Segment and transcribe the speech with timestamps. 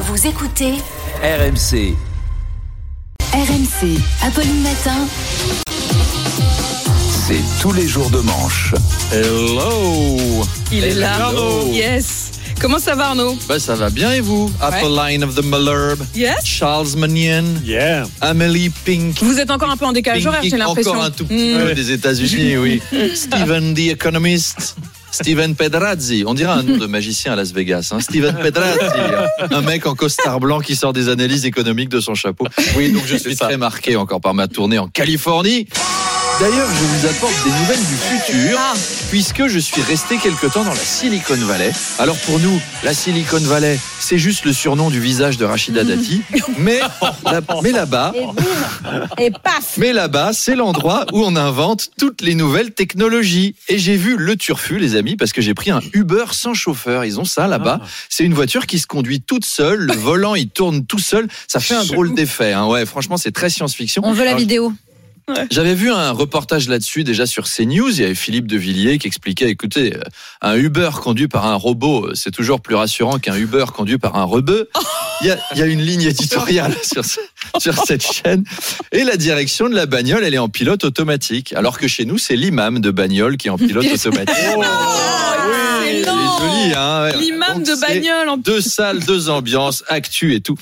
[0.00, 0.74] Vous écoutez
[1.22, 1.94] RMC.
[3.32, 5.06] RMC, Apolline Matin.
[7.26, 8.74] C'est tous les jours de manche.
[9.12, 10.16] Hello
[10.72, 11.26] Il est là.
[11.26, 11.70] Arnaud.
[11.72, 12.32] Yes.
[12.60, 13.36] Comment ça va Arnaud?
[13.48, 14.50] Bah ça va bien et vous?
[14.60, 16.44] Apolline of the Malherbe, Yes.
[16.44, 18.04] Charles Manion, Yeah.
[18.20, 19.22] Amélie Pink.
[19.22, 20.92] Vous êtes encore un peu en décalage horaire, j'ai l'impression.
[20.92, 21.58] Encore un tout petit Mm.
[21.58, 22.82] peu des États-Unis, oui.
[23.14, 24.76] Stephen the Economist.
[25.12, 27.90] Steven Pedrazzi, on dirait un nom de magicien à Las Vegas.
[27.92, 28.00] Hein.
[28.00, 28.78] Steven Pedrazzi,
[29.50, 32.46] un mec en costard blanc qui sort des analyses économiques de son chapeau.
[32.76, 35.66] Oui, donc je suis très marqué encore par ma tournée en Californie.
[36.40, 38.72] D'ailleurs, je vous apporte des nouvelles du futur, Ah.
[39.10, 41.70] puisque je suis resté quelque temps dans la Silicon Valley.
[41.98, 46.22] Alors pour nous, la Silicon Valley, c'est juste le surnom du visage de Rachida Dati,
[46.58, 46.80] mais,
[47.62, 48.14] mais là-bas,
[49.18, 53.54] Et paf mais là-bas, c'est l'endroit où on invente toutes les nouvelles technologies.
[53.68, 57.04] Et j'ai vu le turfu, les amis, parce que j'ai pris un Uber sans chauffeur.
[57.04, 57.80] Ils ont ça là-bas.
[58.08, 59.80] C'est une voiture qui se conduit toute seule.
[59.80, 61.28] Le volant, il tourne tout seul.
[61.48, 62.54] Ça fait un drôle d'effet.
[62.54, 62.66] Hein.
[62.66, 64.02] Ouais, franchement, c'est très science-fiction.
[64.04, 64.40] On veut la Alors,
[65.50, 67.90] j'avais vu un reportage là-dessus déjà sur CNews.
[67.90, 70.00] Il y avait Philippe de Villiers qui expliquait, écoutez, euh,
[70.42, 74.16] un Uber conduit par un robot, euh, c'est toujours plus rassurant qu'un Uber conduit par
[74.16, 74.68] un rebeu.
[75.22, 77.20] Il y a, il y a une ligne éditoriale sur, ce-
[77.58, 78.44] sur cette chaîne.
[78.92, 81.52] Et la direction de la bagnole, elle est en pilote automatique.
[81.54, 84.36] Alors que chez nous, c'est l'imam de bagnole qui est en pilote automatique.
[85.82, 87.08] Elle est jolie, hein.
[87.18, 90.56] L'imam de bagnole en deux salles, deux ambiances, actu et tout.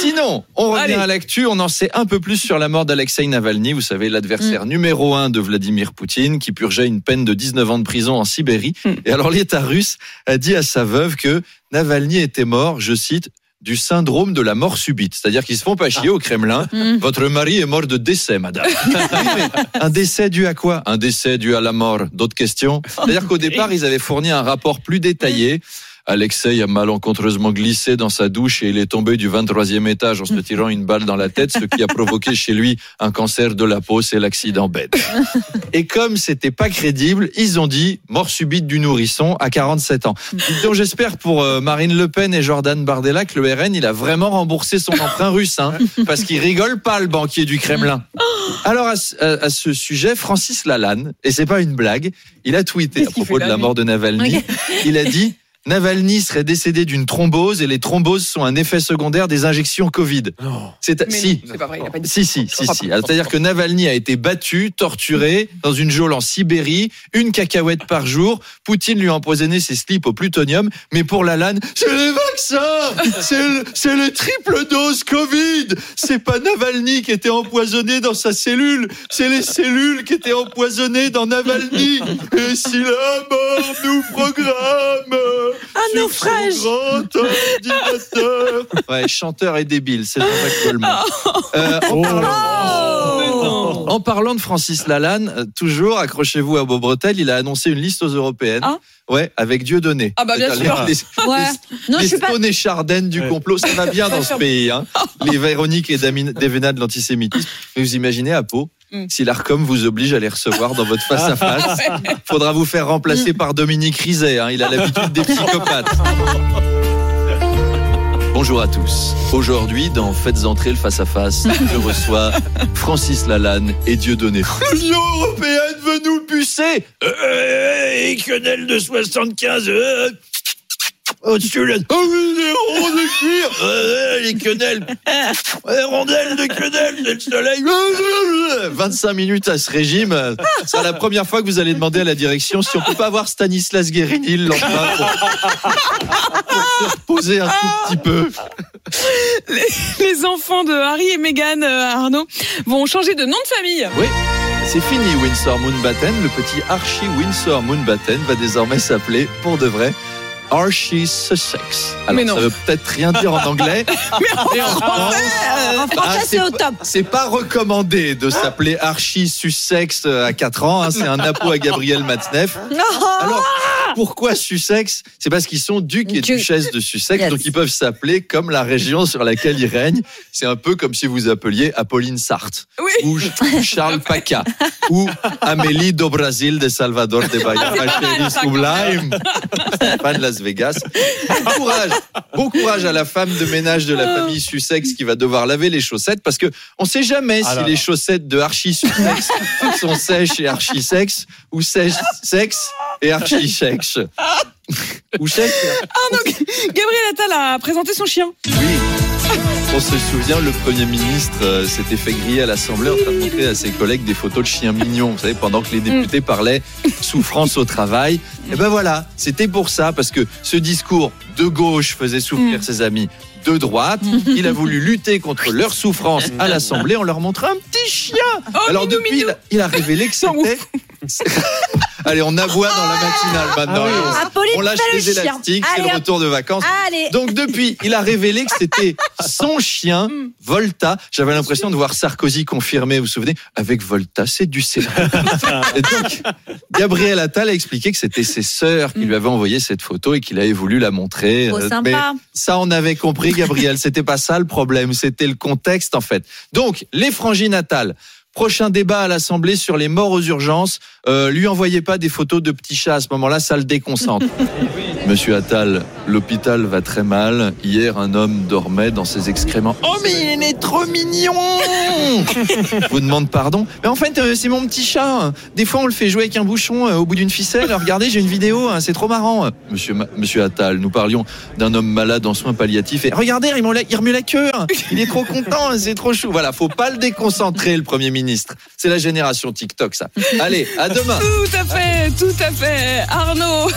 [0.00, 0.94] Sinon, on revient Allez.
[0.94, 1.46] à l'actu.
[1.46, 3.72] On en sait un peu plus sur la mort d'Alexei Navalny.
[3.72, 7.78] Vous savez, l'adversaire numéro un de Vladimir Poutine, qui purgeait une peine de 19 ans
[7.78, 8.74] de prison en Sibérie.
[9.04, 11.42] Et alors, l'État russe a dit à sa veuve que
[11.72, 13.30] Navalny était mort, je cite,
[13.64, 15.14] du syndrome de la mort subite.
[15.14, 16.68] C'est-à-dire qu'ils se font pas chier au Kremlin.
[17.00, 18.66] Votre mari est mort de décès, madame.
[19.80, 20.82] Un décès dû à quoi?
[20.84, 22.00] Un décès dû à la mort.
[22.12, 22.82] D'autres questions?
[22.86, 25.62] C'est-à-dire qu'au départ, ils avaient fourni un rapport plus détaillé.
[26.06, 30.24] Alexei a malencontreusement glissé dans sa douche et il est tombé du 23e étage en
[30.26, 33.54] se tirant une balle dans la tête, ce qui a provoqué chez lui un cancer
[33.54, 34.94] de la peau, c'est l'accident bête.
[35.72, 40.14] Et comme c'était pas crédible, ils ont dit mort subite du nourrisson à 47 ans.
[40.62, 43.92] Donc j'espère pour euh, Marine Le Pen et Jordan Bardella que le RN il a
[43.92, 45.72] vraiment remboursé son emprunt russe, hein,
[46.06, 48.04] parce qu'il rigole pas le banquier du Kremlin.
[48.64, 52.10] Alors à, ce- à- à ce sujet, Francis Lalanne, et c'est pas une blague,
[52.44, 54.42] il a tweeté à propos de la mort de Navalny.
[54.84, 55.34] Il a dit
[55.66, 60.24] Navalny serait décédé d'une thrombose et les thromboses sont un effet secondaire des injections Covid.
[60.80, 61.36] C'est si.
[61.36, 62.08] non, c'est pas vrai, il a pas dit.
[62.08, 62.88] Si, si, si, si.
[62.88, 62.96] pas.
[62.96, 68.06] C'est-à-dire que Navalny a été battu, torturé, dans une geôle en Sibérie, une cacahuète par
[68.06, 68.40] jour.
[68.64, 70.68] Poutine lui a empoisonné ses slips au plutonium.
[70.92, 72.60] Mais pour Lalanne, c'est les vaccins
[73.20, 78.32] C'est le, c'est le triple dose Covid C'est pas Navalny qui était empoisonné dans sa
[78.32, 82.00] cellule, c'est les cellules qui étaient empoisonnées dans Navalny.
[82.36, 86.54] Et si la mort nous programme Ah, sur naufrage.
[88.88, 90.90] Ouais, chanteur et débile, c'est Jean-Jacques Goldman.
[91.56, 97.30] Euh, en, parlant, en parlant de Francis Lalanne, euh, toujours, accrochez-vous à vos bretelles, il
[97.30, 98.62] a annoncé une liste aux européennes.
[98.64, 98.78] Ah.
[99.10, 100.14] Ouais, avec Dieudonné.
[100.16, 100.82] Ah bah, bien sûr.
[100.86, 100.94] Les,
[101.28, 101.44] Ouais.
[101.90, 102.28] Non, les je pas.
[102.52, 103.28] Chardenne du Ouais.
[103.28, 104.70] complot, ça va bien dans ce pays.
[104.70, 104.86] Hein.
[105.30, 107.48] Les Véronique et Damien- Devena de l'antisémitisme.
[107.76, 109.06] Mais vous imaginez à Pau, Mm.
[109.08, 111.80] si l'ARCOM vous oblige à les recevoir dans votre face-à-face,
[112.24, 114.38] faudra vous faire remplacer par Dominique Rizet.
[114.38, 114.50] hein.
[114.50, 115.90] Il a l'habitude des psychopathes.
[118.34, 119.14] Bonjour à tous.
[119.32, 122.32] Aujourd'hui, dans Faites entrer le face-à-face, je reçois
[122.74, 124.42] Francis Lalanne et Dieudonné.
[124.72, 130.10] L'Union européenne veut nous pucer euh, Et quenelle de 75 euh,
[131.24, 131.76] Au-dessus, là.
[131.90, 134.86] Oh oui, les ronds de cuir euh, Les quenelles
[135.68, 137.64] Les rondelles de quenelles, c'est le soleil
[138.72, 140.36] 25 minutes à ce régime.
[140.66, 143.06] C'est la première fois que vous allez demander à la direction si on peut pas
[143.06, 148.30] avoir Stanislas Guérini le lendemain pour, pour se reposer un tout petit peu.
[149.48, 152.26] Les, les enfants de Harry et Meghan, euh, Arnaud,
[152.66, 153.88] vont changer de nom de famille.
[153.98, 154.06] Oui,
[154.66, 156.14] c'est fini Windsor Moonbatten.
[156.22, 159.92] Le petit Archie Windsor Moonbatten va désormais s'appeler, pour de vrai,
[160.50, 161.94] Archie Sussex.
[162.02, 162.34] Alors, Mais non.
[162.34, 163.84] ça veut peut-être rien dire en anglais.
[164.54, 165.16] mais en français,
[165.96, 166.74] Ah, c'est au top.
[166.82, 170.82] C'est pas recommandé de s'appeler Archie Sussex euh, à 4 ans.
[170.82, 170.90] hein.
[170.90, 172.56] C'est un appôt à Gabriel Matzneff.
[173.20, 173.44] Alors,
[173.94, 176.36] Pourquoi Sussex C'est parce qu'ils sont ducs et Duc.
[176.36, 177.30] duchesses de Sussex, Yes.
[177.30, 180.02] donc ils peuvent s'appeler comme la région sur laquelle ils règnent.
[180.32, 182.90] C'est un peu comme si vous appeliez Apolline Sarthe, Oui.
[183.04, 183.18] ou
[183.62, 184.44] Charles Paca,
[184.90, 185.08] ou
[185.40, 189.10] Amélie do Brasil de Salvador de Bahia, Sublime,
[190.02, 190.78] pas de Las Vegas.
[191.44, 191.90] Bon courage,
[192.34, 195.70] bon courage à la femme de ménage de la famille Sussex qui va devoir laver
[195.70, 197.78] les chaussettes parce que on sait jamais Ah si là les là.
[197.78, 199.28] chaussettes de Archie Sussex
[199.80, 202.70] sont sèches et Archie sexe ou sèches sexe
[203.04, 203.36] et Archie.
[205.20, 205.66] Ou sexe.
[206.68, 208.32] Gabriel Attal a présenté son chien.
[208.46, 208.52] Oui.
[209.76, 213.18] On se souvient, le Premier ministre euh, s'était fait griller à l'Assemblée en train de
[213.18, 216.20] montrer à ses collègues des photos de chiens mignons, vous savez, pendant que les députés
[216.20, 216.62] parlaient
[217.00, 218.20] souffrance au travail.
[218.52, 222.82] Et ben voilà, c'était pour ça, parce que ce discours de gauche faisait souffrir ses
[222.82, 223.08] amis
[223.44, 224.00] de droite.
[224.28, 228.16] Il a voulu lutter contre leur souffrance à l'Assemblée en leur montrant un petit chien.
[228.54, 229.26] Oh, Alors minou, depuis, minou.
[229.26, 230.58] il a, il a révélé que c'était...
[232.04, 233.86] Allez, on aboie dans la matinale maintenant.
[234.22, 236.64] Apolline, on lâche les élastiques, c'est le retour de vacances.
[236.86, 237.08] Allez.
[237.12, 238.96] Donc depuis, il a révélé que c'était
[239.26, 240.08] son chien,
[240.44, 240.96] Volta.
[241.10, 244.90] J'avais l'impression de voir Sarkozy confirmer, vous vous souvenez, avec Volta, c'est du Sénat.
[245.76, 246.22] Et donc,
[246.72, 250.20] Gabriel Attal a expliqué que c'était ses sœurs qui lui avaient envoyé cette photo et
[250.20, 251.46] qu'il avait voulu la montrer.
[251.48, 252.12] Trop Euh, sympa.
[252.12, 253.78] Mais ça, on avait compris, Gabriel.
[253.78, 256.24] C'était pas ça le problème, c'était le contexte en fait.
[256.52, 257.94] Donc, les frangines Attal.
[258.34, 260.80] Prochain débat à l'Assemblée sur les morts aux urgences.
[261.06, 264.26] Euh, lui envoyez pas des photos de petits chats à ce moment-là, ça le déconcentre.
[265.06, 267.52] Monsieur Attal, l'hôpital va très mal.
[267.62, 269.76] Hier, un homme dormait dans ses excréments.
[269.84, 271.32] Oh, mais il est trop mignon
[272.90, 273.66] vous demande pardon.
[273.82, 275.32] Mais en fait, euh, c'est mon petit chat.
[275.54, 277.72] Des fois, on le fait jouer avec un bouchon euh, au bout d'une ficelle.
[277.72, 279.48] Regardez, j'ai une vidéo, hein, c'est trop marrant.
[279.70, 281.24] Monsieur, Ma- Monsieur Attal, nous parlions
[281.58, 283.04] d'un homme malade en soins palliatifs.
[283.04, 284.50] Et regardez, il remue la, queue.
[284.54, 284.66] hein.
[284.90, 286.30] Il est trop content, hein, c'est trop chou.
[286.32, 288.10] Voilà, faut pas le déconcentrer, le Premier
[288.76, 290.08] C'est la génération TikTok, ça.
[290.40, 291.18] Allez, à demain.
[291.18, 293.04] Tout à fait, tout à fait.
[293.08, 293.70] Arnaud.